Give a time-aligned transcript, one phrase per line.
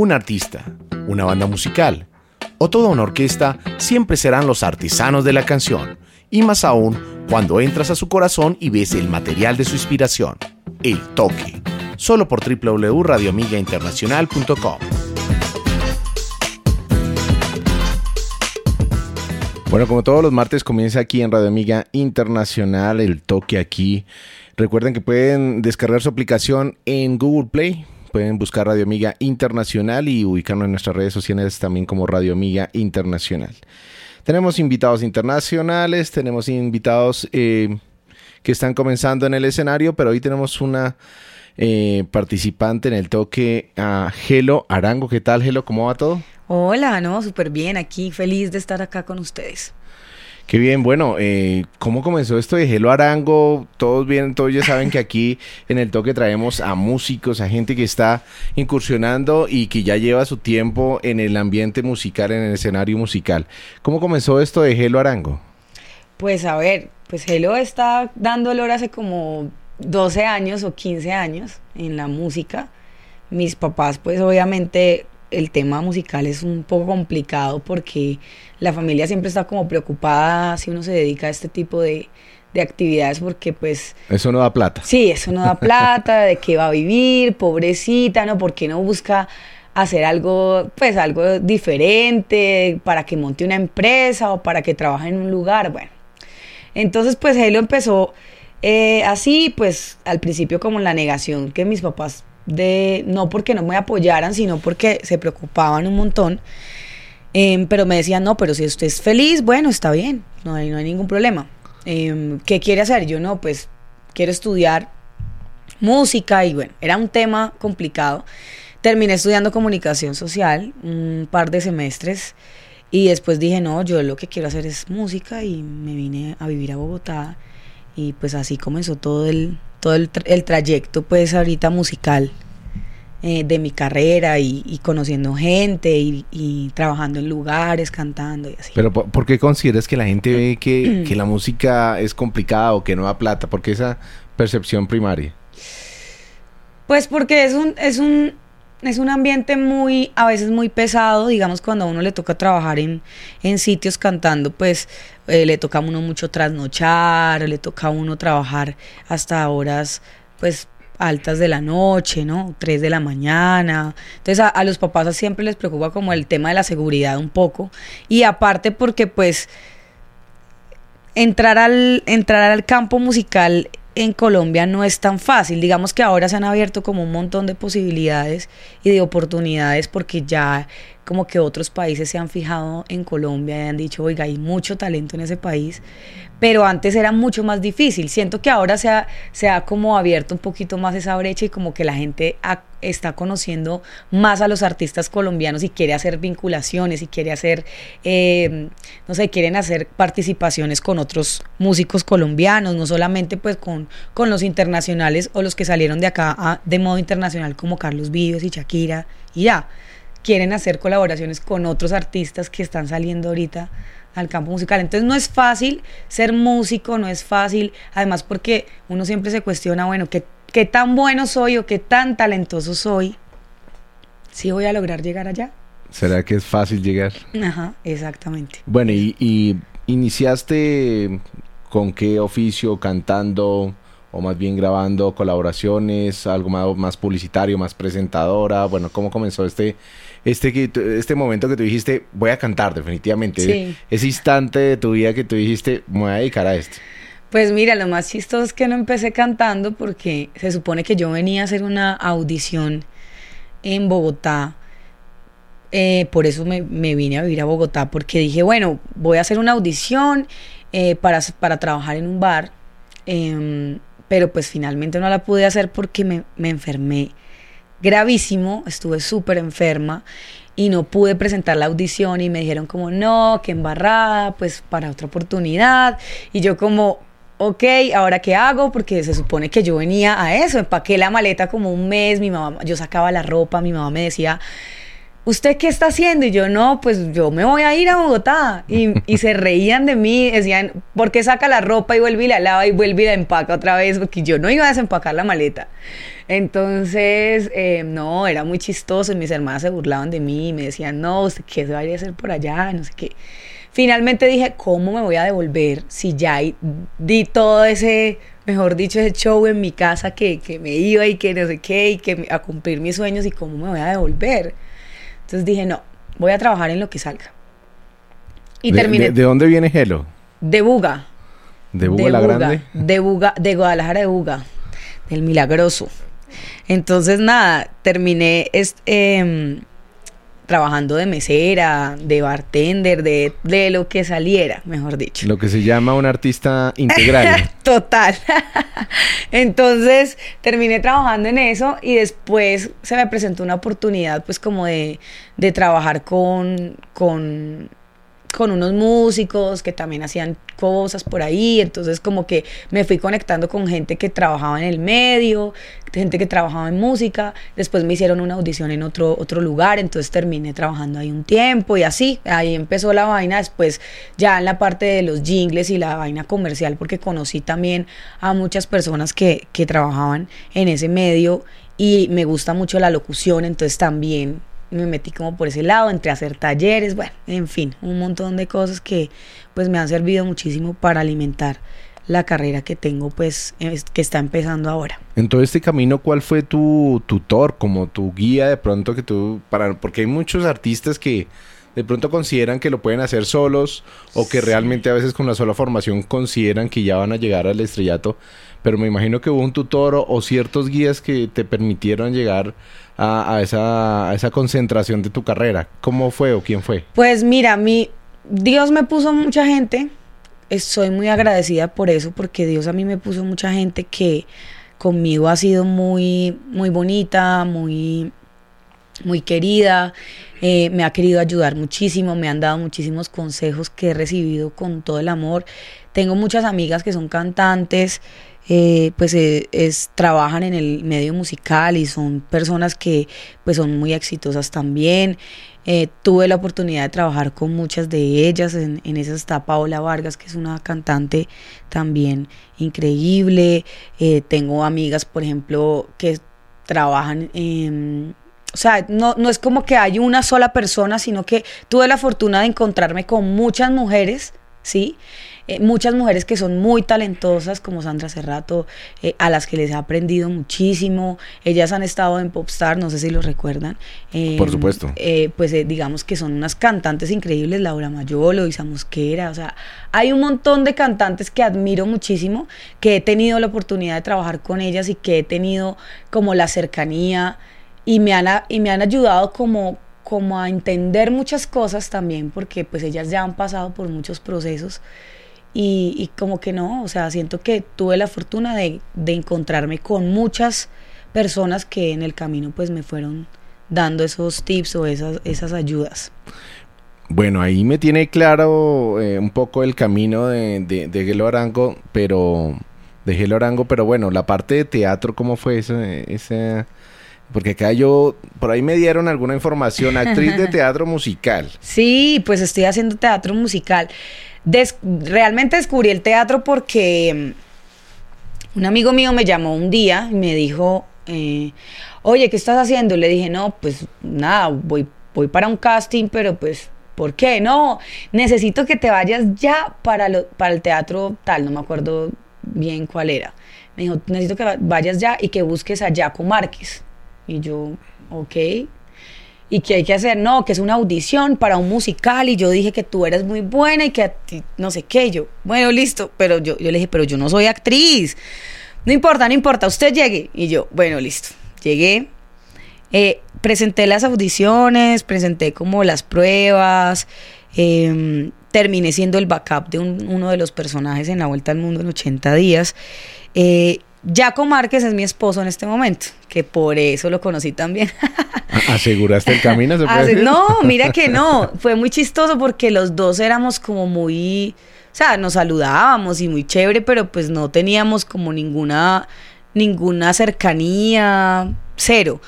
[0.00, 0.64] Un artista,
[1.08, 2.06] una banda musical
[2.56, 5.98] o toda una orquesta siempre serán los artesanos de la canción.
[6.30, 6.96] Y más aún
[7.28, 10.38] cuando entras a su corazón y ves el material de su inspiración.
[10.82, 11.60] El toque.
[11.96, 14.78] Solo por www.radioamigainternacional.com.
[19.68, 24.06] Bueno, como todos los martes comienza aquí en Radio Amiga Internacional el toque aquí.
[24.56, 27.84] Recuerden que pueden descargar su aplicación en Google Play.
[28.12, 32.68] Pueden buscar Radio Amiga Internacional y ubicarnos en nuestras redes sociales también como Radio Amiga
[32.72, 33.54] Internacional.
[34.24, 37.78] Tenemos invitados internacionales, tenemos invitados eh,
[38.42, 40.96] que están comenzando en el escenario, pero hoy tenemos una
[41.56, 45.08] eh, participante en el toque a Gelo Arango.
[45.08, 45.64] ¿Qué tal, Gelo?
[45.64, 46.20] ¿Cómo va todo?
[46.48, 49.72] Hola, no, súper bien, aquí feliz de estar acá con ustedes.
[50.50, 53.68] Qué bien, bueno, eh, ¿cómo comenzó esto de Gelo Arango?
[53.76, 57.76] Todos bien, todos ya saben que aquí en el toque traemos a músicos, a gente
[57.76, 58.24] que está
[58.56, 63.46] incursionando y que ya lleva su tiempo en el ambiente musical, en el escenario musical.
[63.82, 65.40] ¿Cómo comenzó esto de Gelo Arango?
[66.16, 71.58] Pues a ver, pues Gelo está dando olor hace como 12 años o 15 años
[71.76, 72.70] en la música.
[73.30, 78.18] Mis papás pues obviamente el tema musical es un poco complicado porque
[78.58, 82.08] la familia siempre está como preocupada si uno se dedica a este tipo de,
[82.60, 83.94] actividades porque pues...
[84.08, 84.82] Eso no da plata.
[84.84, 88.38] Sí, eso no da plata, de qué va a vivir, pobrecita, ¿no?
[88.38, 89.28] ¿Por qué no busca
[89.72, 95.18] hacer algo, pues algo diferente para que monte una empresa o para que trabaje en
[95.18, 95.70] un lugar?
[95.70, 95.90] Bueno,
[96.74, 98.14] entonces pues él lo empezó
[98.62, 103.62] eh, así, pues al principio como la negación que mis papás de no porque no
[103.62, 106.40] me apoyaran, sino porque se preocupaban un montón.
[107.32, 110.70] Em, pero me decían, no, pero si usted es feliz, bueno, está bien, no hay,
[110.70, 111.48] no hay ningún problema.
[111.84, 113.06] Em, ¿Qué quiere hacer?
[113.06, 113.68] Yo no, pues
[114.14, 114.90] quiero estudiar
[115.80, 118.24] música y bueno, era un tema complicado.
[118.80, 122.34] Terminé estudiando comunicación social un par de semestres
[122.90, 126.48] y después dije, no, yo lo que quiero hacer es música y me vine a
[126.48, 127.36] vivir a Bogotá
[127.94, 130.10] y pues así comenzó todo el, todo el,
[130.44, 132.30] trayecto pues ahorita musical
[133.22, 138.72] eh, de mi carrera y, conociendo gente y, trabajando en lugares, cantando y así.
[138.74, 142.84] Pero ¿por, qué consideras que la gente ve que, que, la música es complicada o
[142.84, 143.48] que no da plata?
[143.48, 143.98] ¿Por qué esa
[144.36, 145.34] percepción primaria?
[146.86, 148.34] Pues porque es un, es un,
[148.82, 152.78] es un ambiente muy, a veces muy pesado, digamos, cuando a uno le toca trabajar
[152.78, 153.02] en,
[153.42, 154.88] en sitios cantando, pues
[155.26, 158.76] eh, le toca a uno mucho trasnochar, le toca a uno trabajar
[159.08, 160.02] hasta horas,
[160.38, 160.68] pues
[161.00, 162.54] altas de la noche, ¿no?
[162.58, 163.94] Tres de la mañana.
[164.18, 167.70] Entonces a, los papás siempre les preocupa como el tema de la seguridad un poco.
[168.08, 169.48] Y aparte porque pues
[171.14, 173.70] entrar al, entrar al campo musical
[174.02, 175.60] en Colombia no es tan fácil.
[175.60, 178.48] Digamos que ahora se han abierto como un montón de posibilidades
[178.82, 180.68] y de oportunidades porque ya
[181.04, 184.76] como que otros países se han fijado en Colombia y han dicho, oiga, hay mucho
[184.76, 185.82] talento en ese país,
[186.40, 188.08] pero antes era mucho más difícil.
[188.08, 191.48] Siento que ahora se ha, se ha como abierto un poquito más esa brecha y
[191.50, 192.36] como que la gente
[192.80, 197.66] está conociendo más a los artistas colombianos y quiere hacer vinculaciones y quiere hacer,
[198.04, 198.70] eh,
[199.06, 204.42] no sé, quieren hacer participaciones con otros músicos colombianos, no solamente pues con, con los
[204.42, 209.06] internacionales o los que salieron de acá de modo internacional como Carlos Vives y Shakira
[209.34, 209.68] y ya
[210.22, 213.70] quieren hacer colaboraciones con otros artistas que están saliendo ahorita
[214.14, 214.80] al campo musical.
[214.80, 219.86] Entonces no es fácil ser músico, no es fácil, además porque uno siempre se cuestiona,
[219.86, 223.16] bueno, ¿qué, qué tan bueno soy o qué tan talentoso soy?
[224.30, 225.50] ¿Si voy a lograr llegar allá?
[225.90, 227.12] ¿Será que es fácil llegar?
[227.42, 228.60] Ajá, exactamente.
[228.64, 231.20] Bueno, y, y iniciaste
[231.68, 233.74] con qué oficio, cantando,
[234.12, 238.66] o más bien grabando colaboraciones, algo más, más publicitario, más presentadora?
[238.66, 239.76] Bueno, ¿cómo comenzó este,
[240.24, 243.74] este, este momento que tú dijiste, voy a cantar definitivamente?
[243.90, 246.76] Ese instante de tu vida que tú dijiste, me voy a dedicar a esto.
[247.30, 251.10] Pues mira, lo más chistoso es que no empecé cantando porque se supone que yo
[251.10, 252.84] venía a hacer una audición
[253.62, 254.56] en Bogotá.
[255.72, 259.38] Eh, por eso me, vine a vivir a Bogotá, porque dije, bueno, voy a hacer
[259.38, 260.26] una audición
[260.72, 262.50] eh, para, para trabajar en un bar.
[263.06, 263.78] Em,
[264.10, 267.12] pero pues finalmente no la pude hacer porque me, enfermé
[267.82, 270.04] gravísimo, estuve súper enferma
[270.56, 274.90] y no pude presentar la audición y me dijeron como, no, que embarrada, pues para
[274.90, 275.98] otra oportunidad.
[276.32, 276.98] Y yo como,
[277.38, 278.70] ok, ¿ahora qué hago?
[278.70, 282.30] Porque se supone que yo venía a eso, empaqué la maleta como un mes, mi
[282.30, 284.40] mamá, yo sacaba la ropa, mi mamá me decía,
[285.24, 286.26] ¿usted qué está haciendo?
[286.26, 288.64] Y yo, no, pues yo me voy a ir a Bogotá.
[288.68, 292.28] Y, y se reían de mí, decían, ¿por qué saca la ropa y vuelve y
[292.28, 293.98] la lava y vuelve y la empaca otra vez?
[293.98, 295.68] Porque yo no iba a desempacar la maleta.
[296.28, 299.14] Entonces, eh, no, era muy chistoso.
[299.14, 301.84] Mis hermanas se burlaban de mí y me decían, no, ¿usted qué se va a
[301.84, 302.72] ir a hacer por allá?
[302.72, 303.10] No sé qué.
[303.72, 306.40] Finalmente dije, ¿cómo me voy a devolver si ya
[306.98, 311.14] di todo ese, mejor dicho, ese show en mi casa que, que me iba y
[311.16, 313.86] que no sé qué y que a cumplir mis sueños y cómo me voy a
[313.86, 314.54] devolver?
[315.30, 315.80] Entonces dije, no,
[316.18, 317.32] voy a trabajar en lo que salga.
[318.62, 319.10] Y de, terminé.
[319.12, 320.04] De, dónde viene Gelo?
[320.40, 321.06] De Buga.
[321.72, 322.62] ¿De Buga la Grande?
[322.74, 324.44] De Buga, de Guadalajara de Buga,
[325.08, 325.88] del Milagroso.
[326.66, 328.50] Entonces, nada, terminé
[328.86, 329.60] eh,
[330.50, 335.28] trabajando de mesera, de bartender, de, de, lo que saliera, mejor dicho.
[335.28, 337.48] Lo que se llama un artista integral.
[337.62, 338.16] Total.
[339.30, 344.98] Entonces terminé trabajando en eso y después se me presentó una oportunidad pues como de,
[345.36, 347.70] de trabajar con, con
[348.32, 353.48] con unos músicos que también hacían cosas por ahí, entonces como que me fui conectando
[353.48, 355.54] con gente que trabajaba en el medio,
[355.92, 360.10] gente que trabajaba en música, después me hicieron una audición en otro, otro lugar, entonces
[360.10, 363.80] terminé trabajando ahí un tiempo y así, ahí empezó la vaina, después
[364.16, 367.86] ya en la parte de los jingles y la vaina comercial, porque conocí también
[368.20, 371.44] a muchas personas que, que trabajaban en ese medio
[371.76, 376.10] y me gusta mucho la locución, entonces también me metí como por ese lado, entre
[376.10, 379.10] hacer talleres, bueno, en fin, un montón de cosas que
[379.54, 381.58] pues me han servido muchísimo para alimentar
[382.06, 383.54] la carrera que tengo pues
[383.92, 384.98] que está empezando ahora.
[385.16, 389.40] En todo este camino, ¿cuál fue tu tutor, como tu guía de pronto que tú,
[389.48, 391.28] para, porque hay muchos artistas que
[391.76, 393.84] de pronto consideran que lo pueden hacer solos
[394.14, 397.46] o que realmente a veces con la sola formación consideran que ya van a llegar
[397.46, 398.16] al estrellato,
[398.62, 402.54] pero me imagino que hubo un tutor o, ciertos guías que te permitieron llegar
[402.96, 405.68] a, esa, concentración de tu carrera.
[405.80, 406.84] ¿Cómo fue o quién fue?
[406.94, 407.90] Pues mira, mi,
[408.28, 409.88] Dios me puso mucha gente,
[410.58, 414.26] soy muy agradecida por eso, porque Dios a mí me puso mucha gente que
[414.78, 418.12] conmigo ha sido muy, muy bonita, muy
[419.04, 419.92] muy querida,
[420.40, 424.82] eh, me ha querido ayudar muchísimo, me han dado muchísimos consejos que he recibido con
[424.82, 425.44] todo el amor.
[425.92, 428.00] Tengo muchas amigas que son cantantes,
[428.48, 433.06] eh, pues eh, es, trabajan en el medio musical y son personas que
[433.44, 435.18] pues son muy exitosas también.
[436.02, 440.16] tuve la oportunidad de trabajar con muchas de ellas, en, en esa está Paola Vargas,
[440.16, 441.28] que es una cantante
[441.68, 443.64] también increíble.
[444.28, 446.18] tengo amigas, por ejemplo, que
[446.66, 448.14] trabajan en
[448.52, 451.96] o sea, no, no es como que hay una sola persona, sino que tuve la
[451.96, 454.96] fortuna de encontrarme con muchas mujeres, ¿sí?
[455.50, 458.68] Eh, muchas mujeres que son muy talentosas, como Sandra Cerrato,
[459.02, 461.18] eh, a las que les he aprendido muchísimo.
[461.44, 463.76] Ellas han estado en Popstar, no sé si lo recuerdan.
[464.12, 464.92] Por em, supuesto.
[464.94, 469.56] Eh, pues digamos que son unas cantantes increíbles, Laura Mayolo, Isa Mosquera, o sea,
[469.90, 472.46] hay un montón de cantantes que admiro muchísimo,
[472.78, 475.76] que he tenido la oportunidad de trabajar con ellas y que he tenido
[476.10, 477.38] como la cercanía
[477.90, 482.64] y me han, y me han ayudado como, como a entender muchas cosas también, porque
[482.64, 484.80] pues ellas ya han pasado por muchos procesos
[485.54, 489.78] y, y como que no, o sea, siento que tuve la fortuna de, de, encontrarme
[489.78, 490.68] con muchas
[491.12, 493.26] personas que en el camino pues me fueron
[493.70, 496.12] dando esos tips o esas, esas ayudas.
[497.08, 501.74] Bueno, ahí me tiene claro eh, un poco el camino de, de, de Gelo Arango,
[501.90, 502.56] pero
[503.04, 506.66] de Gelo Arango, pero bueno, la parte de teatro, ¿cómo fue ese, ese
[507.32, 511.48] porque acá yo, por ahí me dieron alguna información, actriz de teatro musical.
[511.60, 513.88] Sí, pues estoy haciendo teatro musical.
[514.82, 517.34] realmente descubrí el teatro porque
[518.54, 521.52] mm, un amigo mío me llamó un día y me dijo, eh,
[522.02, 522.96] oye, ¿qué estás haciendo?
[522.96, 527.40] Le dije, no, pues nada, voy, voy para un casting, pero pues, ¿por qué?
[527.40, 527.78] No,
[528.12, 532.10] necesito que te vayas ya para, lo, para el teatro tal, no me acuerdo
[532.42, 533.34] bien cuál era.
[533.76, 536.82] Me dijo, necesito que vayas ya y que busques a Jaco Márquez.
[537.30, 537.76] Y yo,
[538.10, 538.36] ok.
[539.52, 540.16] ¿Y qué hay que hacer?
[540.16, 543.40] No, que es una audición para un musical y yo dije que tú eres muy
[543.40, 545.10] buena y que a ti no sé qué.
[545.10, 548.16] yo, bueno, listo, pero yo, yo le dije, pero yo no soy actriz.
[548.84, 550.30] No importa, no importa, usted llegue.
[550.34, 551.28] Y yo, bueno, listo.
[551.62, 552.08] Llegué,
[552.90, 557.06] eh, presenté las audiciones, presenté como las pruebas,
[557.56, 561.80] em, terminé siendo el backup de uno de los personajes en la Vuelta al Mundo
[561.80, 562.74] en 80 días.
[563.34, 567.90] Eh, Jaco Márquez es mi esposo en este momento, que por eso lo conocí también.
[568.68, 569.76] ¿Aseguraste el camino?
[570.22, 571.50] no, mira que no.
[571.58, 574.54] Fue muy chistoso porque los dos éramos como muy,
[574.92, 579.06] o sea, nos saludábamos y muy chévere, pero pues no teníamos como ninguna,
[579.54, 582.20] ninguna cercanía, cero.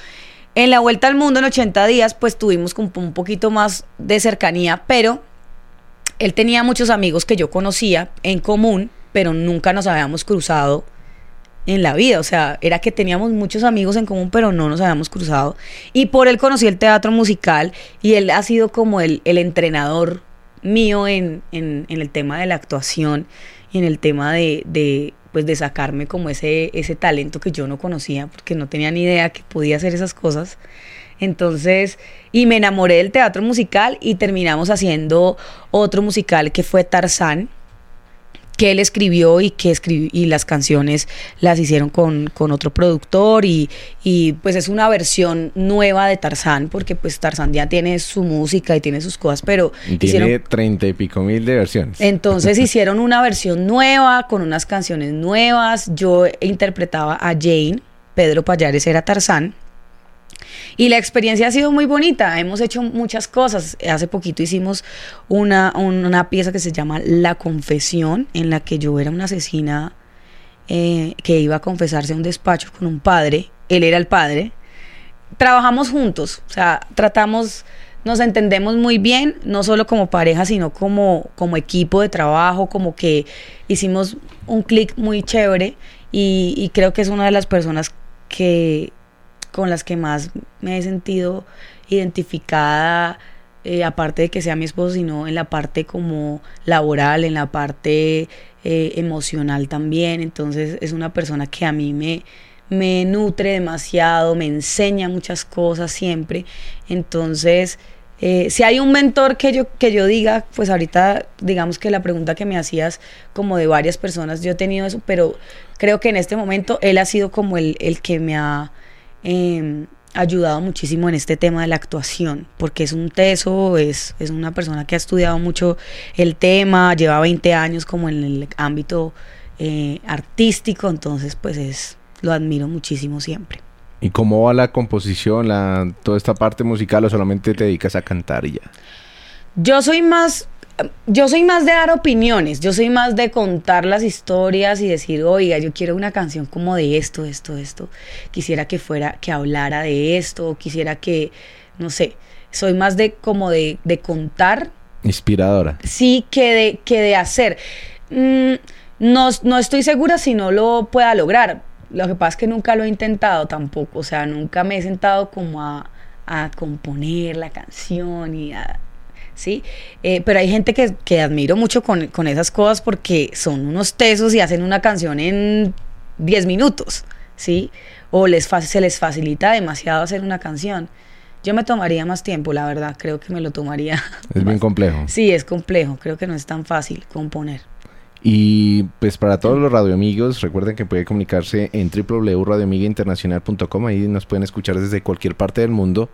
[0.55, 4.21] En la vuelta al mundo en 80 días, pues tuvimos como un poquito más de
[4.21, 5.23] cercanía, pero
[6.19, 10.85] él tenía muchos amigos que yo conocía en común, pero nunca nos habíamos cruzado
[11.67, 12.21] en la vida.
[12.21, 15.57] O sea, era que teníamos muchos amigos en común, pero no nos habíamos cruzado.
[15.93, 20.23] Y por él conocí el teatro musical y él ha sido como el, el entrenador
[20.63, 23.27] mío en, en, el tema de la actuación
[23.73, 27.67] y en el tema de, de, pues de sacarme como ese, ese talento que yo
[27.67, 30.59] no conocía porque no tenía ni idea que podía hacer esas cosas.
[31.19, 31.99] Entonces,
[32.33, 35.37] y me enamoré del teatro musical y terminamos haciendo
[35.71, 37.49] otro musical que fue Tarzán
[38.63, 41.09] que él escribió y que escribió, y las canciones
[41.41, 43.69] las hicieron con, con otro productor y,
[44.05, 48.77] y, pues es una versión nueva de Tarzán porque pues Tarzán ya tiene su música
[48.77, 52.01] y tiene sus cosas pero tiene treinta y pico mil de versiones.
[52.01, 55.91] Entonces hicieron una versión nueva con unas canciones nuevas.
[55.97, 57.81] Yo interpretaba a Jane
[58.15, 59.55] Pedro Payares era Tarzán
[60.77, 63.77] y la experiencia ha sido muy bonita, hemos hecho muchas cosas.
[63.89, 64.85] Hace poquito hicimos
[65.29, 69.95] una, una pieza que se llama La Confesión, en la que yo era una asesina
[70.69, 74.53] eh, que iba a confesarse a un despacho con un padre, él era el padre.
[75.37, 77.65] Trabajamos juntos, o sea, tratamos,
[78.05, 82.95] nos entendemos muy bien, no solo como pareja, sino como, como equipo de trabajo, como
[82.95, 83.25] que
[83.67, 85.77] hicimos un clic muy chévere
[86.11, 87.93] y, y creo que es una de las personas
[88.29, 88.93] que
[89.53, 90.31] con las que más
[90.61, 91.45] me he sentido
[91.89, 93.19] identificada,
[93.65, 97.53] eh, aparte de que sea mi esposo, sino en la parte como laboral, en la
[97.53, 98.29] parte
[98.65, 100.21] eh, emocional también.
[100.21, 102.25] Entonces es una persona que a mí me,
[102.71, 106.45] me nutre demasiado, me enseña muchas cosas siempre.
[106.89, 107.79] Entonces,
[108.21, 112.03] eh, si hay un mentor que yo, que yo diga, pues ahorita digamos que la
[112.03, 113.01] pregunta que me hacías
[113.33, 115.37] como de varias personas, yo he tenido eso, pero
[115.79, 118.73] creo que en este momento él ha sido como el, el que me ha
[119.25, 124.31] eh, ayudado muchísimo en este tema de la actuación, porque es un teso, es, es
[124.31, 125.77] una persona que ha estudiado mucho
[126.17, 129.13] el tema, lleva 20 años como en el ámbito
[129.59, 133.61] eh, artístico, entonces pues es, lo admiro muchísimo siempre.
[134.01, 138.03] ¿Y cómo va la composición, la, toda esta parte musical o solamente te dedicas a
[138.03, 138.71] cantar y ya?
[139.55, 140.49] Yo soy más,
[141.07, 145.23] yo soy más de dar opiniones, yo soy más de contar las historias y decir,
[145.25, 147.89] oiga, yo quiero una canción como de esto, esto, esto.
[148.31, 151.31] Quisiera que fuera, que hablara de esto, quisiera que,
[151.79, 152.17] no sé,
[152.51, 154.71] soy más de como de, de contar.
[155.03, 155.79] Inspiradora.
[155.85, 157.59] Sí, que de, que de hacer.
[158.11, 158.55] Mm,
[158.99, 161.63] no, no estoy segura si no lo pueda lograr.
[161.91, 163.99] Lo que pasa es que nunca lo he intentado tampoco.
[163.99, 165.91] O sea, nunca me he sentado como a,
[166.27, 168.81] a componer la canción y a
[169.43, 169.65] ¿sí?
[170.05, 173.95] Eh, pero hay gente que, que admiro mucho con, con, esas cosas porque son unos
[173.95, 175.75] tesos y hacen una canción en
[176.19, 177.73] 10 minutos, ¿sí?
[178.13, 180.89] O les se les facilita demasiado hacer una canción.
[181.43, 184.01] Yo me tomaría más tiempo, la verdad, creo que me lo tomaría.
[184.33, 185.07] Es bien complejo.
[185.09, 187.63] Sí, es complejo, creo que no es tan fácil componer.
[188.23, 194.45] Y pues para todos los radioamigos, recuerden que pueden comunicarse en www.radioamigainternacional.com, ahí nos pueden
[194.45, 196.09] escuchar desde cualquier parte del mundo.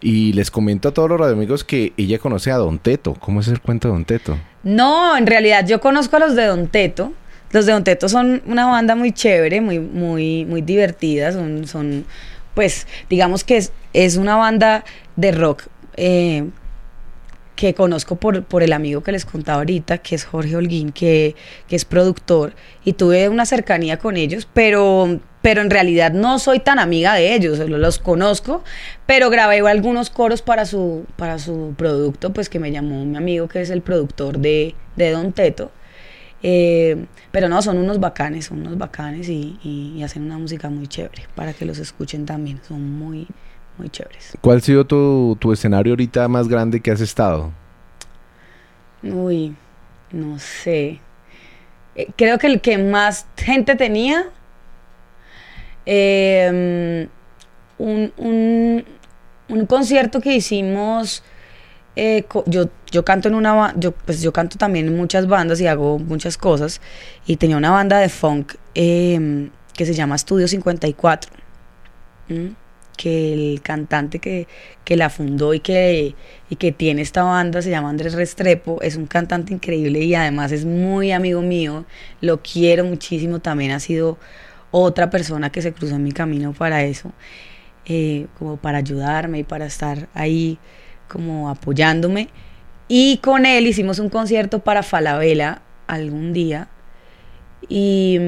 [0.00, 3.14] Y les comento a todos los radioamigos que ella conoce a Don Teto.
[3.14, 4.38] ¿Cómo es el cuento de Don Teto?
[4.62, 7.12] No, en realidad yo conozco a los de Don Teto.
[7.52, 11.32] Los de Don Teto son una banda muy chévere, muy, muy, muy divertida.
[11.32, 12.04] Son, son
[12.54, 14.84] pues, digamos que es, es una banda
[15.16, 15.64] de rock
[15.96, 16.44] eh,
[17.56, 21.36] que conozco por, por el amigo que les contaba ahorita, que es Jorge Holguín, que,
[21.68, 26.58] que es productor, y tuve una cercanía con ellos, pero, pero en realidad no soy
[26.58, 28.64] tan amiga de ellos, los conozco,
[29.04, 33.46] pero grabé algunos coros para su, para su producto, pues que me llamó mi amigo
[33.46, 35.70] que es el productor de, de Don Teto.
[36.42, 40.70] Eh, pero no, son unos bacanes, son unos bacanes y, y, y hacen una música
[40.70, 43.28] muy chévere para que los escuchen también, son muy,
[43.76, 44.38] muy chéveres.
[44.40, 47.52] ¿Cuál ha sido tu, tu escenario ahorita más grande que has estado?
[49.02, 49.54] Uy,
[50.10, 51.00] no sé.
[51.96, 54.30] Eh, creo que el que más gente tenía,
[55.86, 57.08] eh,
[57.78, 58.84] un, un,
[59.48, 61.22] un, concierto que hicimos,
[61.96, 65.66] eh, yo, yo canto en una yo pues yo canto también en muchas bandas y
[65.66, 66.80] hago muchas cosas,
[67.26, 71.32] y tenía una banda de funk que se llama Estudio 54.
[72.28, 72.64] ¿Mm?
[72.96, 74.46] que el cantante que,
[74.84, 76.14] que la fundó y que,
[76.50, 80.52] y que tiene esta banda se llama Andrés Restrepo, es un cantante increíble y además
[80.52, 81.84] es muy amigo mío,
[82.20, 84.18] lo quiero muchísimo, también ha sido
[84.76, 87.12] otra persona que se cruzó en mi camino para eso,
[87.86, 90.58] eh, como para ayudarme y para estar ahí
[91.06, 92.28] como apoyándome.
[92.88, 96.68] Y con él hicimos un concierto para Falabella algún día.
[97.68, 98.18] Y,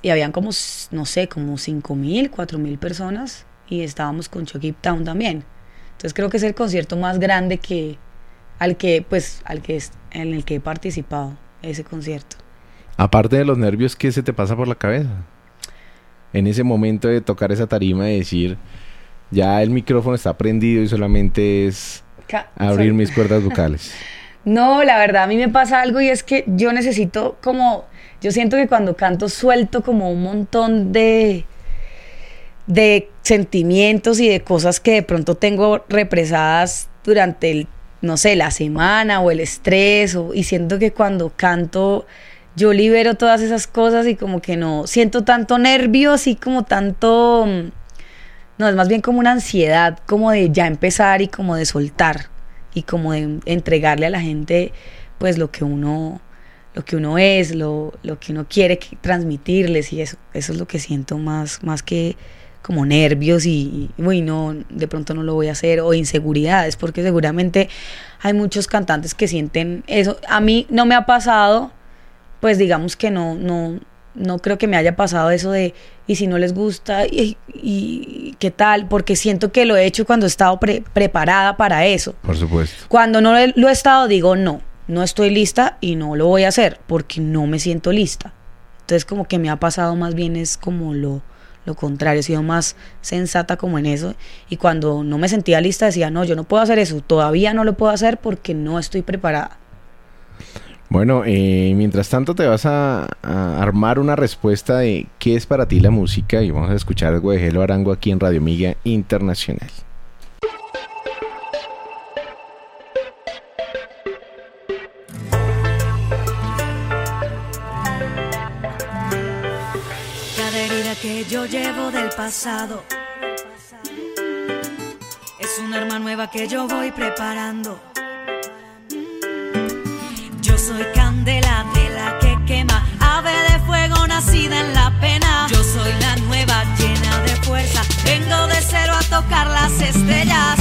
[0.00, 0.50] y habían como,
[0.90, 3.44] no sé, como 5 mil, 4 mil personas.
[3.68, 5.44] Y estábamos con Chucky Town también.
[5.92, 7.98] Entonces creo que es el concierto más grande que,
[8.58, 12.36] al que, pues, al que es, en el que he participado, ese concierto.
[12.96, 15.10] Aparte de los nervios, ¿qué se te pasa por la cabeza?
[16.32, 18.56] En ese momento de tocar esa tarima y decir,
[19.30, 22.04] ya el micrófono está prendido y solamente es
[22.56, 23.92] abrir mis cuerdas vocales.
[24.44, 27.84] No, la verdad, a mí me pasa algo y es que yo necesito como,
[28.22, 31.44] yo siento que cuando canto suelto como un montón de,
[32.66, 37.66] de sentimientos y de cosas que de pronto tengo represadas durante el,
[38.00, 42.06] no sé, la semana o el estrés, o, y siento que cuando canto
[42.60, 47.46] yo libero todas esas cosas y como que no siento tanto nervio, así como tanto
[48.58, 52.26] no, es más bien como una ansiedad, como de ya empezar y como de soltar
[52.74, 54.72] y como de entregarle a la gente
[55.16, 56.20] pues lo que uno
[56.74, 60.68] lo que uno es, lo, lo que uno quiere transmitirles y eso, eso es lo
[60.68, 62.16] que siento más, más que
[62.62, 67.02] como nervios y, uy, no, de pronto no lo voy a hacer, o inseguridades, porque
[67.02, 67.68] seguramente
[68.20, 70.18] hay muchos cantantes que sienten eso.
[70.28, 71.72] A mí no me ha pasado,
[72.40, 73.78] pues digamos que no, no,
[74.14, 75.74] no creo que me haya pasado eso de,
[76.06, 77.36] y si no les gusta, y,
[78.38, 82.14] qué tal, porque siento que lo he hecho cuando he estado preparada para eso.
[82.22, 82.84] Por supuesto.
[82.88, 86.48] Cuando no lo he estado, digo, no, no estoy lista y no lo voy a
[86.48, 88.32] hacer, porque no me siento lista.
[88.80, 91.22] Entonces como que me ha pasado más bien es como lo,
[91.64, 94.14] lo contrario, he sido más sensata como en eso.
[94.48, 97.62] Y cuando no me sentía lista decía, no, yo no puedo hacer eso, todavía no
[97.64, 99.58] lo puedo hacer porque no estoy preparada.
[100.90, 105.78] Bueno, eh, mientras tanto te vas a, armar una respuesta de qué es para ti
[105.78, 109.70] la música y vamos a escuchar algo de Gelo Arango aquí en Radio Miga Internacional.
[120.36, 122.82] Cada herida que yo llevo del pasado
[125.38, 127.89] es una arma nueva que yo voy preparando
[130.60, 135.46] soy candela de la que quema, ave de fuego nacida en la pena.
[135.50, 140.58] Yo soy la nueva llena de fuerza, vengo de cero a tocar las estrellas.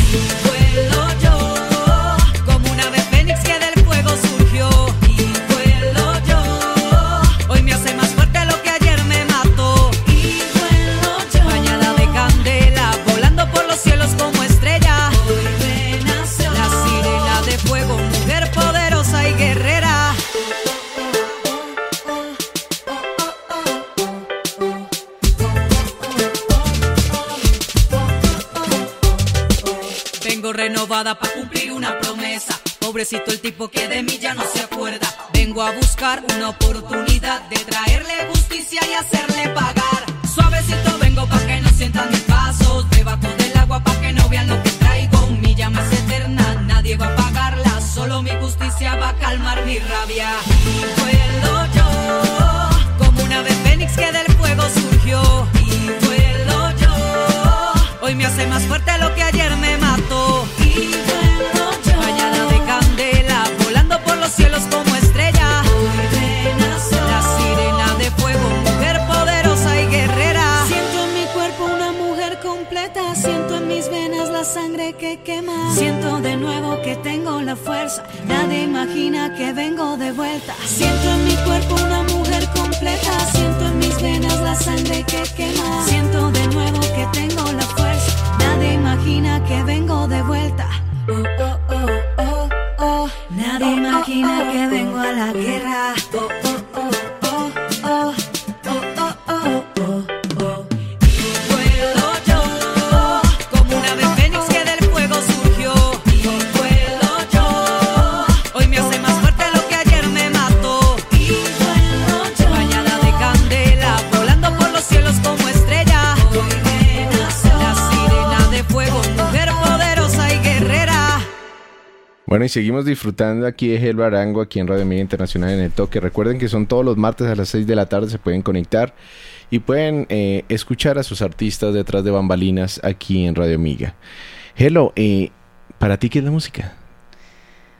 [32.99, 35.07] Pobrecito el tipo que de mí ya no se acuerda.
[35.31, 40.03] Vengo a buscar una oportunidad de traerle justicia y hacerle pagar.
[40.35, 42.89] Suavecito vengo pa' que no sientan mis pasos.
[42.89, 45.27] Debajo del agua pa' que no vean lo que traigo.
[45.27, 47.79] Mi llama es eterna, nadie va a pagarla.
[47.79, 50.31] Solo mi justicia va a calmar mi rabia.
[50.49, 55.47] Y vuelo yo, como una vez fénix que del fuego surgió.
[55.63, 58.98] Y vuelo yo, hoy me hace más fuerte
[76.19, 78.03] Siento de nuevo que tengo la fuerza.
[78.27, 80.53] Nadie imagina que vengo de vuelta.
[80.65, 83.19] Siento en mi cuerpo una mujer completa.
[83.32, 85.86] Siento en mis venas la sangre que quema.
[85.86, 88.38] Siento de nuevo que tengo la fuerza.
[88.38, 90.67] Nadie imagina que vengo de vuelta.
[91.08, 93.10] Oh, oh, oh, oh.
[93.29, 95.93] Nadie imagina que vengo a la guerra.
[122.30, 125.72] Bueno, y seguimos disfrutando aquí de Helva Arango, aquí en Radio Media Internacional en el
[125.72, 126.00] Toque.
[126.00, 128.94] Recuerden que son todos los martes a las 6 de la tarde, se pueden conectar
[129.50, 133.96] y pueden eh, escuchar a sus artistas detrás de bambalinas aquí en Radio Amiga.
[134.56, 135.32] Hello, eh,
[135.80, 136.76] ¿para ti qué es la música?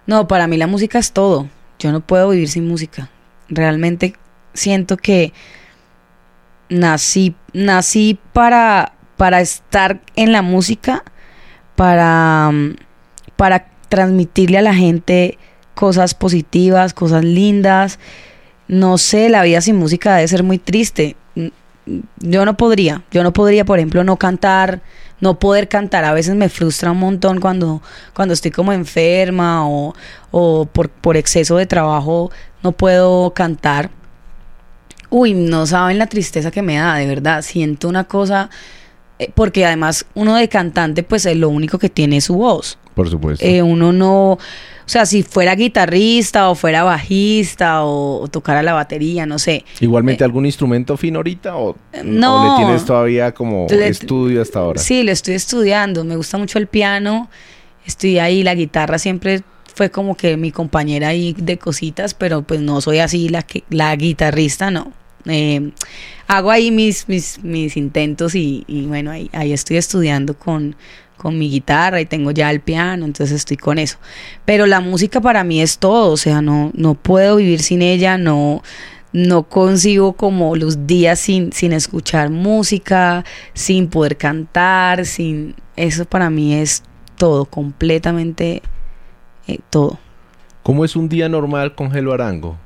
[0.08, 1.48] No, para mí la música es todo.
[1.78, 3.12] Yo no puedo vivir sin música.
[3.50, 4.16] Realmente
[4.56, 5.32] siento que
[6.70, 11.04] nací, nací para, para estar en la música,
[11.76, 12.78] para, mm,
[13.36, 15.38] para transmitirle a la gente
[15.76, 18.00] cosas positivas, cosas lindas.
[18.68, 21.16] No sé, la vida sin música debe ser muy triste.
[21.36, 21.48] Mm,
[22.20, 24.82] Yo no podría, yo no podría, por ejemplo, no cantar,
[25.22, 26.06] no poder cantar.
[26.06, 27.82] A veces me frustra un montón cuando,
[28.14, 29.96] cuando estoy como enferma o,
[30.32, 32.32] o por, por exceso de trabajo
[32.64, 33.90] no puedo cantar.
[35.10, 37.42] Uy, no saben la tristeza que me da, de verdad.
[37.42, 38.50] Siento una cosa,
[39.18, 42.78] eh, porque además uno de cantante, pues eh, lo único que tiene es su voz.
[43.00, 43.46] Por supuesto.
[43.46, 44.40] Eh, uno no, o
[44.86, 49.64] sea, si fuera guitarrista o fuera bajista o, o tocara la batería, no sé.
[49.80, 52.36] Igualmente, ¿algún instrumento fino ahorita o, no.
[52.36, 54.82] o le tienes todavía como Le- estudio hasta ahora?
[54.82, 56.04] Sí, lo estoy estudiando.
[56.04, 57.30] Me gusta mucho el piano.
[57.86, 62.60] Estoy ahí, la guitarra siempre fue como que mi compañera ahí de cositas, pero pues
[62.60, 64.92] no soy así la que la guitarrista, no.
[65.26, 65.72] Eh,
[66.28, 70.76] hago ahí mis, mis, mis intentos y, y bueno, ahí, ahí estoy estudiando con,
[71.20, 74.00] con mi guitarra y tengo ya el piano, entonces estoy con eso.
[74.46, 78.18] Pero la música para mí es todo, o sea, no, no puedo vivir sin ella,
[78.18, 78.64] no,
[79.12, 86.32] no consigo como los días sin, sin escuchar música, sin poder cantar, sin eso para
[86.32, 86.84] mí es
[87.18, 88.64] todo, completamente
[89.48, 90.00] eh, todo.
[90.64, 92.58] ¿Cómo es un día normal con Gelo Arango?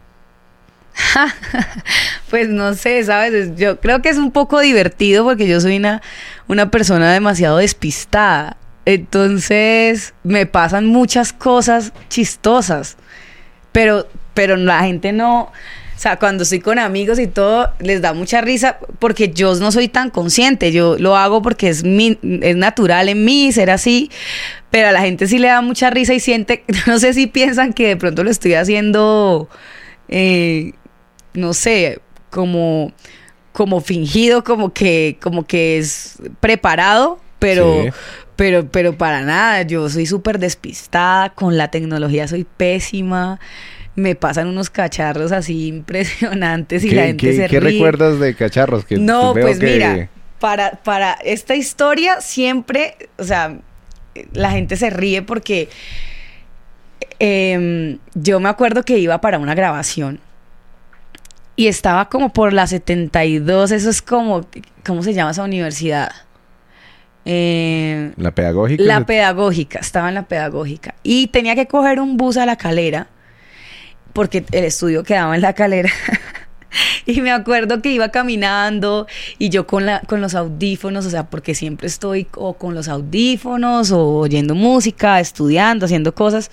[2.30, 3.34] Pues no sé, ¿sabes?
[3.34, 6.02] Es- Yo creo que es un poco divertido porque yo soy una,
[6.48, 8.58] una persona demasiado despistada.
[8.86, 12.98] Entonces me pasan muchas cosas chistosas.
[13.72, 15.52] Pero, pero la gente no.
[15.96, 19.72] O sea, cuando estoy con amigos y todo, les da mucha risa porque yo no
[19.72, 20.72] soy tan consciente.
[20.72, 24.10] Yo lo hago porque es, mi, es natural en mí ser así.
[24.72, 26.64] Pero a la gente sí le da mucha risa y siente.
[26.88, 29.48] No sé si piensan que de pronto lo estoy haciendo.
[30.10, 30.74] eh,
[31.34, 32.92] no sé, como,
[33.52, 37.90] como fingido, como que, como que es preparado, pero, Sí.
[38.36, 39.62] pero, pero para nada.
[39.64, 43.40] Yo soy súper despistada, con la tecnología soy pésima.
[43.96, 47.74] Me pasan unos cacharros así impresionantes y ¿Qué, la gente qué- se qué ríe.
[47.74, 48.86] recuerdas de cacharros?
[48.86, 53.60] Que No, pues que- mira, para, para esta historia siempre, o sea,
[54.34, 55.70] la gente se ríe porque
[57.20, 60.20] em, yo me acuerdo que iba para una grabación
[61.56, 64.46] y estaba como por la 72, eso es como,
[64.86, 66.12] ¿cómo se llama esa universidad?
[67.26, 68.84] Eh, La pedagógica.
[68.84, 70.96] la pedagógica, estaba en la pedagógica.
[71.04, 73.08] Y tenía que coger un bus a la calera,
[74.14, 75.90] porque el estudio quedaba en la calera.
[77.06, 81.30] y me acuerdo que iba caminando y yo con, la, con los audífonos, o sea,
[81.30, 86.52] porque siempre estoy o con los audífonos o oyendo música, estudiando, haciendo cosas.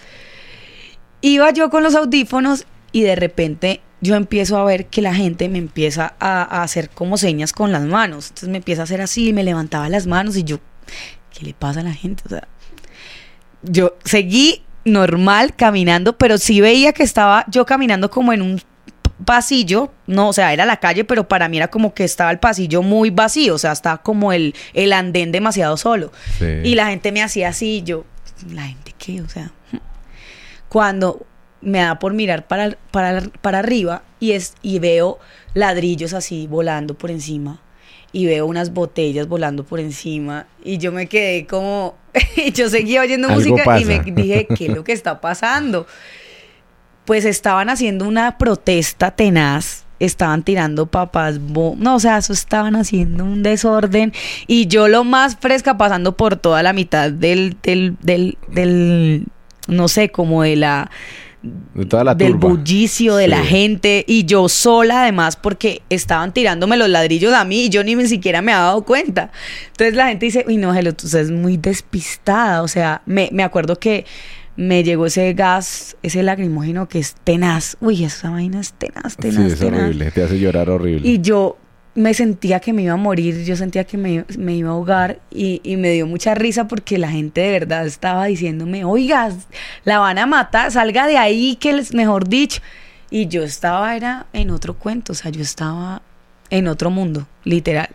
[1.23, 5.49] Iba yo con los audífonos y de repente yo empiezo a ver que la gente
[5.49, 8.29] me empieza a, a hacer como señas con las manos.
[8.29, 10.59] Entonces me empieza a hacer así, me levantaba las manos y yo,
[11.33, 12.23] ¿qué le pasa a la gente?
[12.27, 12.49] O sea,
[13.63, 18.63] yo seguí normal caminando, pero sí veía que estaba yo caminando como en un
[19.25, 22.39] pasillo, no, o sea, era la calle, pero para mí era como que estaba el
[22.39, 26.11] pasillo muy vacío, o sea, estaba como el, el andén demasiado solo.
[26.39, 26.47] Sí.
[26.65, 28.05] Y la gente me hacía así, y yo,
[28.51, 29.21] ¿la gente qué?
[29.21, 29.53] O sea,
[30.69, 31.27] cuando
[31.61, 35.19] me da por mirar para, para, para arriba y, es, y veo
[35.55, 37.61] ladrillos así volando por encima
[38.13, 41.97] y veo unas botellas volando por encima y yo me quedé como,
[42.37, 45.87] y yo seguía oyendo Algo música y me dije, ¿qué es lo que está pasando?
[47.05, 53.25] Pues estaban haciendo una protesta tenaz, estaban tirando papas, no, o sea, eso estaban haciendo
[53.25, 54.13] un desorden
[54.47, 59.27] y yo lo más fresca pasando por toda la mitad del, del, del, del
[59.69, 60.91] no sé, como de la
[61.43, 62.51] de toda la del turba.
[62.51, 63.49] bullicio de la Sí.
[63.49, 67.95] gente y yo sola además porque estaban tirándome los ladrillos a mí y yo ni
[67.95, 69.31] ni siquiera me había dado cuenta.
[69.69, 72.63] Entonces la gente dice, uy no, Gelo, tú estás muy despistada.
[72.63, 74.05] O sea, me, me acuerdo que
[74.57, 77.79] me llegó ese gas, ese lacrimógeno que es tenaz.
[77.81, 79.81] Uy, esa vaina es tenaz, Sí, tenaz, es tenaz.
[79.81, 80.11] horrible.
[80.11, 81.09] Te hace llorar horrible.
[81.09, 81.57] Y yo
[81.95, 85.19] me sentía que me iba a morir, yo sentía que me, me iba a ahogar
[85.31, 89.31] y, y me dio mucha risa porque la gente de verdad estaba diciéndome, oiga,
[89.85, 92.61] la van a matar, salga de ahí, que es mejor dicho.
[93.11, 96.03] Y yo estaba, era en otro cuento, o sea, yo estaba
[96.49, 97.89] en otro mundo, literal.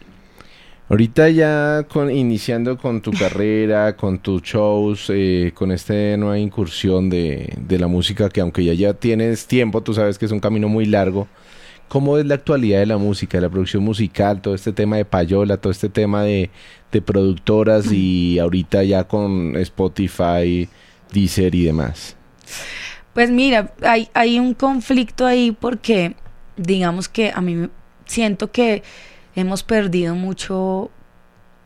[0.88, 7.10] Ahorita ya con, iniciando con tu carrera, con tus shows, eh, con esta nueva incursión
[7.10, 10.39] de, de la música que aunque ya, ya tienes tiempo, tú sabes que es un
[10.39, 11.27] camino muy largo.
[11.95, 15.05] ¿Cómo es la actualidad de la música, de la producción musical, todo este tema de
[15.05, 16.49] payola, todo este tema de,
[16.91, 20.67] de productoras y ahorita ya con Spotify,
[21.13, 22.17] Deezer y demás?
[23.13, 26.17] Pues mira, hay, hay un conflicto ahí porque
[26.58, 27.69] digamos que a mí
[28.03, 28.84] siento que
[29.34, 30.91] hemos perdido mucho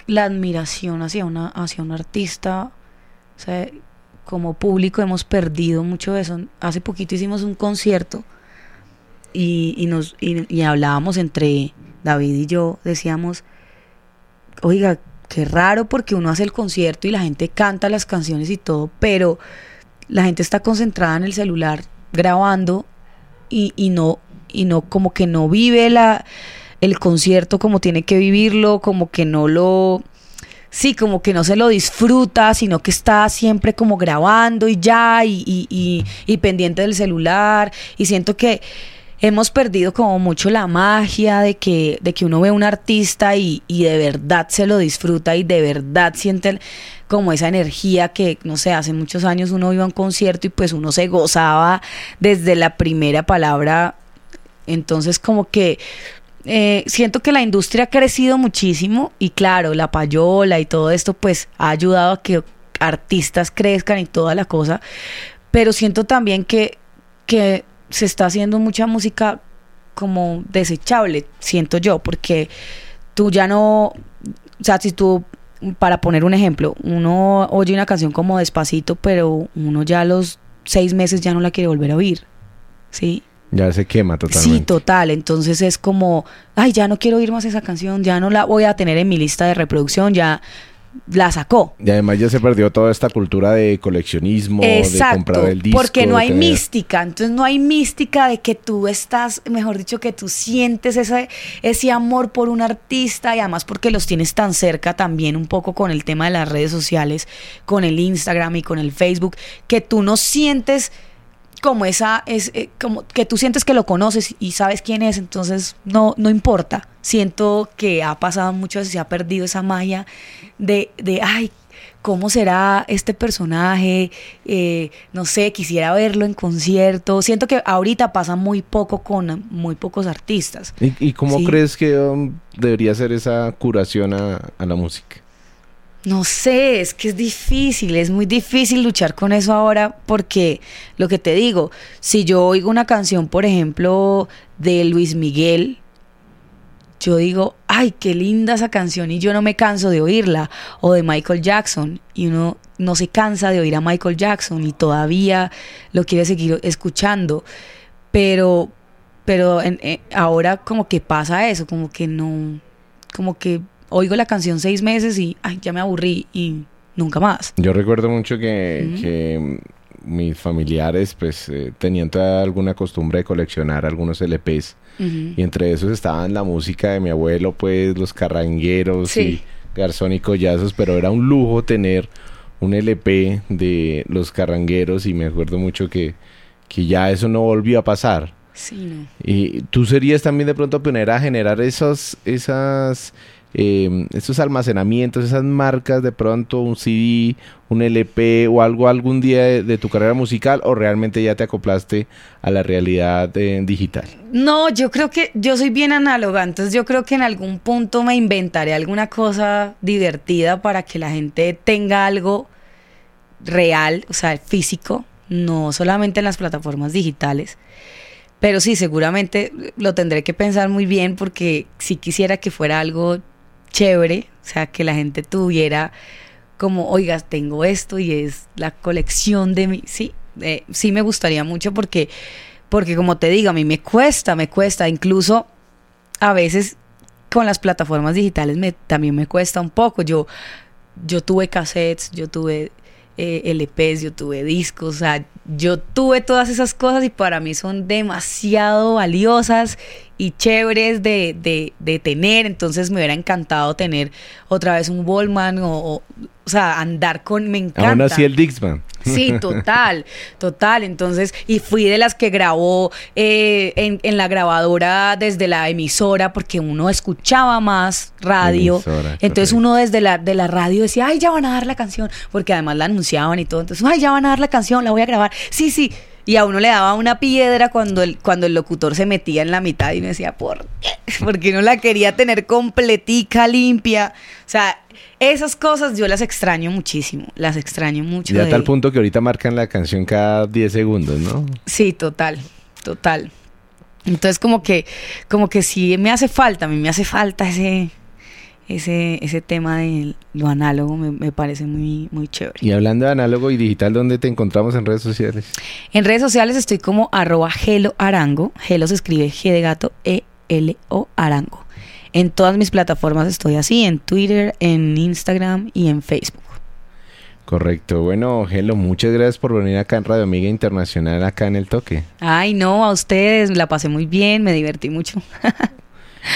[0.06, 2.72] la admiración hacia una hacia un artista
[3.36, 3.68] o sea
[4.26, 8.24] como público hemos perdido mucho eso hace poquito hicimos un concierto
[9.34, 13.44] y, y nos y, y hablábamos entre David y yo decíamos
[14.62, 18.58] oiga qué raro porque uno hace el concierto y la gente canta las canciones y
[18.58, 19.40] todo pero
[20.08, 22.86] la gente está concentrada en el celular grabando
[23.50, 24.20] y, y no
[24.52, 26.26] y no como que no vive la
[26.82, 30.02] el concierto como tiene que vivirlo, como que no lo
[30.70, 35.26] sí, como que no se lo disfruta, sino que está siempre como grabando y ya,
[35.26, 37.72] y, y, y, y pendiente del celular.
[37.98, 38.62] Y siento que
[39.22, 43.36] hemos perdido como mucho la magia de que, de que uno ve a un artista
[43.36, 46.60] y, y de verdad se lo disfruta y de verdad siente
[47.08, 50.50] como esa energía que, no sé, hace muchos años uno iba a un concierto y
[50.52, 51.82] pues uno se gozaba
[52.20, 53.96] desde la primera palabra.
[54.68, 55.80] Entonces como que
[56.46, 61.14] eh, siento que la industria ha crecido muchísimo y claro, la payola y todo esto
[61.14, 62.44] pues ha ayudado a que
[62.80, 64.80] artistas crezcan y toda la cosa,
[65.52, 66.78] pero siento también que,
[67.26, 69.42] que se está haciendo mucha música
[69.94, 72.50] como desechable, siento yo, porque
[73.14, 73.94] tú ya no, o
[74.62, 75.24] sea, si tú,
[75.78, 80.40] para poner un ejemplo, uno oye una canción como despacito, pero uno ya a los
[80.64, 82.22] seis meses ya no la quiere volver a oír,
[82.92, 83.24] ¿sí?
[83.52, 84.58] Ya se quema totalmente.
[84.58, 85.10] Sí, total.
[85.10, 86.26] Entonces es como,
[86.56, 89.10] ay, ya no quiero oír más esa canción, ya no la voy a tener en
[89.10, 90.42] mi lista de reproducción, ya
[91.12, 91.76] la sacó.
[91.78, 95.78] Y además ya se perdió toda esta cultura de coleccionismo, de comprar el disco.
[95.80, 100.00] porque no hay tener- mística, entonces no hay mística de que tú estás, mejor dicho,
[100.00, 101.30] que tú sientes ese,
[101.62, 105.74] ese amor por un artista y además porque los tienes tan cerca también un poco
[105.74, 107.28] con el tema de las redes sociales,
[107.66, 109.36] con el Instagram y con el Facebook,
[109.68, 110.92] que tú no sientes
[111.62, 115.18] como esa es eh, como que tú sientes que lo conoces y sabes quién es,
[115.18, 116.88] entonces no no importa.
[117.02, 120.06] Siento que ha pasado mucho, se ha perdido esa magia
[120.60, 121.52] de de ay,
[122.04, 124.12] ¿cómo será este personaje?
[124.46, 127.22] Eh, no sé, quisiera verlo en concierto.
[127.22, 130.74] Siento que ahorita pasa muy poco con muy pocos artistas.
[130.80, 131.46] ¿Y, y cómo Sí.
[131.46, 135.18] crees que um, debería ser esa curación a, a la música?
[136.06, 140.62] No sé, es que es difícil, es muy difícil luchar con eso ahora porque
[140.96, 145.79] lo que te digo, si yo oigo una canción, por ejemplo, de Luis Miguel,
[147.00, 150.50] yo digo, ay, qué linda esa canción y yo no me canso de oírla,
[150.82, 154.74] o de Michael Jackson, y uno no se cansa de oír a Michael Jackson y
[154.74, 155.52] todavía
[155.94, 157.44] lo quiere seguir escuchando,
[158.12, 158.70] pero,
[159.26, 162.60] pero en- eh, ahora como que pasa eso, como que no,
[163.16, 166.64] como que oigo la canción seis meses y ay, ya me aburrí y
[166.96, 167.54] nunca más.
[167.58, 169.60] Yo recuerdo mucho que,
[170.06, 175.92] mis familiares pues eh, tenían toda alguna costumbre de coleccionar algunos LPs y entre esos
[175.92, 179.22] estaban la música de mi abuelo pues los carrangueros Sí.
[179.22, 179.42] y
[179.76, 182.10] Garzón y Collazos pero era un lujo tener
[182.60, 186.16] un LP de los carrangueros y me acuerdo mucho que,
[186.68, 189.08] que ya eso no volvió a pasar Sí, no.
[189.24, 193.14] y tú serías también de pronto pionera a generar esos, esas,
[193.54, 197.36] eh, esos almacenamientos, esas marcas, de pronto un CD,
[197.70, 202.08] un LP o algo algún día de, tu carrera musical o realmente ya te acoplaste
[202.42, 204.06] a la realidad digital.
[204.32, 208.04] No, yo creo que yo soy bien análoga, entonces yo creo que en algún punto
[208.04, 212.48] me inventaré alguna cosa divertida para que la gente tenga algo
[213.44, 217.58] real, o sea, físico, no solamente en las plataformas digitales.
[218.40, 223.20] Pero sí, seguramente lo tendré que pensar muy bien porque sí quisiera que fuera algo
[223.70, 225.92] chévere, o sea, que la gente tuviera
[226.58, 231.44] como, oiga, tengo esto y es la colección de mi, sí, eh, sí me gustaría
[231.44, 232.10] mucho porque,
[232.68, 235.48] porque como te digo, a mí me cuesta, me cuesta, incluso
[236.20, 236.78] a veces
[237.30, 240.02] con las plataformas digitales me, también me cuesta un poco.
[240.02, 240.28] Yo,
[241.06, 242.72] yo tuve cassettes, yo tuve
[243.22, 245.26] eh, LPs, yo tuve discos, o sea,
[245.58, 249.78] yo tuve todas esas cosas y para mí son demasiado valiosas
[250.18, 251.36] y chéveres de,
[251.80, 254.14] de, tener, entonces me hubiera encantado tener
[254.48, 256.02] otra vez un Wallman o,
[256.50, 257.92] o sea, andar con, me encanta.
[257.92, 258.82] Aún así el Dixman.
[259.06, 260.04] Sí, total,
[260.40, 260.84] total.
[260.84, 266.34] Entonces, y fui de las que grabó eh, en, en la grabadora desde la emisora,
[266.34, 268.78] porque uno escuchaba más radio.
[268.78, 269.58] Emisora, entonces correcto.
[269.58, 272.54] uno desde la, de la radio decía, ay, ya van a dar la canción, porque
[272.54, 273.62] además la anunciaban y todo.
[273.62, 275.32] Entonces, ay, ya van a dar la canción, la voy a grabar.
[275.52, 275.94] Sí, sí.
[276.30, 279.50] Y a uno le daba una piedra cuando el, cuando el locutor se metía en
[279.50, 280.90] la mitad y uno decía, ¿por qué?
[281.26, 284.14] Porque uno la quería tener completica, limpia.
[284.42, 284.80] O sea,
[285.20, 288.36] esas cosas yo las extraño muchísimo, las extraño mucho.
[288.36, 291.48] Ya a tal punto que ahorita marcan la canción cada 10 segundos, ¿no?
[291.66, 292.38] Sí, total,
[292.84, 293.32] total.
[294.06, 294.86] Entonces como que,
[295.30, 297.90] como que sí me hace falta, a mí me hace falta ese,
[298.70, 302.60] ese, ese tema de lo análogo, me, me parece muy, muy chévere.
[302.62, 305.52] Y hablando de análogo y digital, ¿dónde te encontramos en redes sociales?
[305.92, 308.52] En redes sociales estoy como arroba Gelo Arango.
[308.60, 311.66] Gelo se escribe G de gato E L O Arango.
[312.14, 316.44] En todas mis plataformas estoy así, en Twitter, en Instagram y en Facebook.
[317.46, 318.04] Correcto.
[318.04, 322.04] Bueno, Gelo, muchas gracias por venir acá en Radio Amiga Internacional, acá en El Toque.
[322.20, 325.20] Ay, no, a ustedes, la pasé muy bien, me divertí mucho.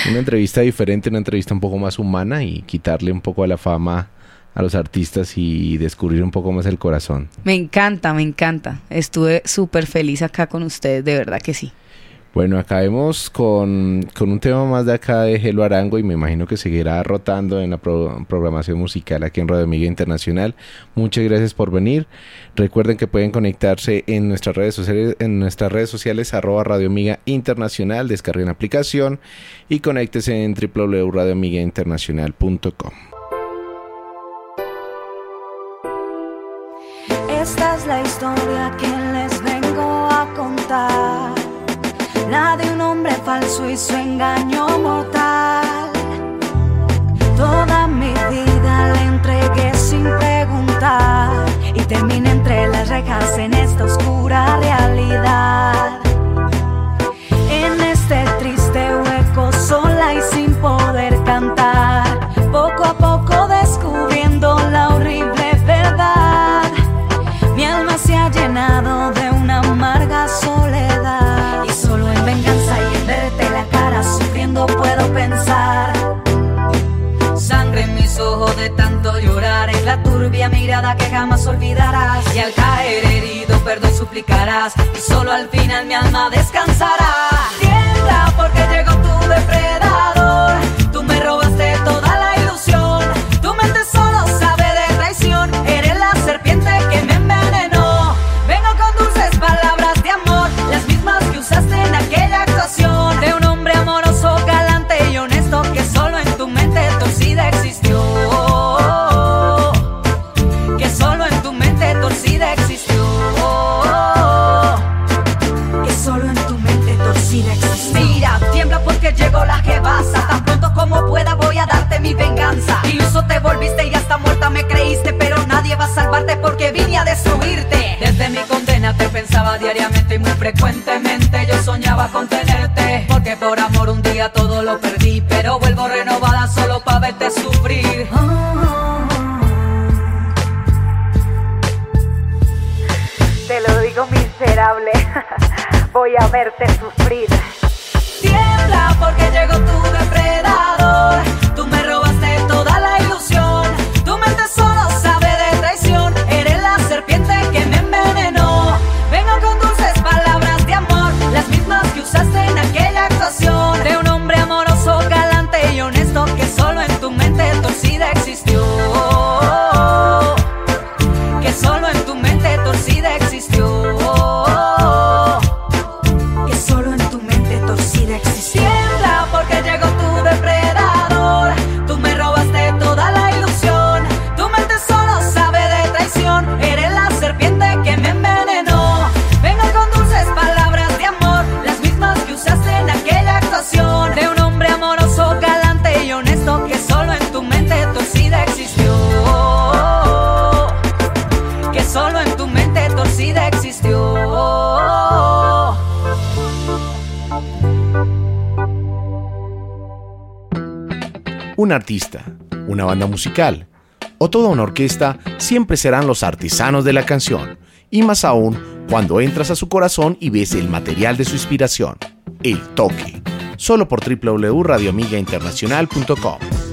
[0.09, 3.57] Una entrevista diferente, una entrevista un poco más humana y quitarle un poco a la
[3.57, 4.09] fama
[4.55, 7.29] a los artistas y descubrir un poco más el corazón.
[7.43, 8.81] Me encanta, me encanta.
[8.89, 11.71] Estuve súper feliz acá con ustedes, de verdad que sí.
[12.33, 16.47] Bueno, acabemos con, con un tema más de acá de Gelo Arango y me imagino
[16.47, 20.55] que seguirá rotando en la pro- programación musical aquí en Radio Amiga Internacional.
[20.95, 22.07] Muchas gracias por venir.
[22.55, 27.19] Recuerden que pueden conectarse en nuestras redes sociales, en nuestras redes sociales arroba Radio Amiga
[27.25, 29.19] Internacional, descarguen la aplicación
[29.69, 32.93] y conéctese en www.radioamigainternacional.com.
[37.29, 41.32] Esta es la historia que les vengo a contar.
[42.33, 45.91] La de un hombre falso y su engaño mortal.
[47.37, 51.45] Toda mi vida le entregué sin preguntar.
[51.75, 55.52] Y terminé entre las rejas en esta oscura realidad.
[81.23, 82.35] Jamás olvidarás.
[82.35, 84.73] Y al caer herido, perdón suplicarás.
[84.93, 87.29] Y solo al final mi alma descansará.
[87.61, 89.92] Tiembla porque llegó tu depredador.
[119.03, 120.27] Porque llegó la jebasa.
[120.27, 122.81] Tan pronto como pueda voy a darte mi venganza.
[122.85, 125.13] Iluso te volviste y hasta muerta me creíste.
[125.13, 127.97] Pero nadie va a salvarte porque vine a destruirte.
[127.99, 131.45] Desde mi condena te pensaba diariamente y muy frecuentemente.
[131.47, 133.05] Yo soñaba con tenerte.
[133.09, 135.21] Porque por amor un día todo lo perdí.
[135.27, 138.07] Pero vuelvo renovada solo para verte sufrir.
[143.47, 144.91] Te lo digo miserable,
[145.93, 147.27] voy a verte sufrir.
[148.33, 151.23] Tiembla porque llegó tu depredador.
[211.73, 212.23] Artista,
[212.67, 213.67] una banda musical
[214.23, 217.59] o toda una orquesta siempre serán los artesanos de la canción,
[217.89, 218.57] y más aún
[218.89, 221.97] cuando entras a su corazón y ves el material de su inspiración,
[222.41, 223.21] el toque,
[223.57, 226.72] solo por www.radioamigainternacional.com.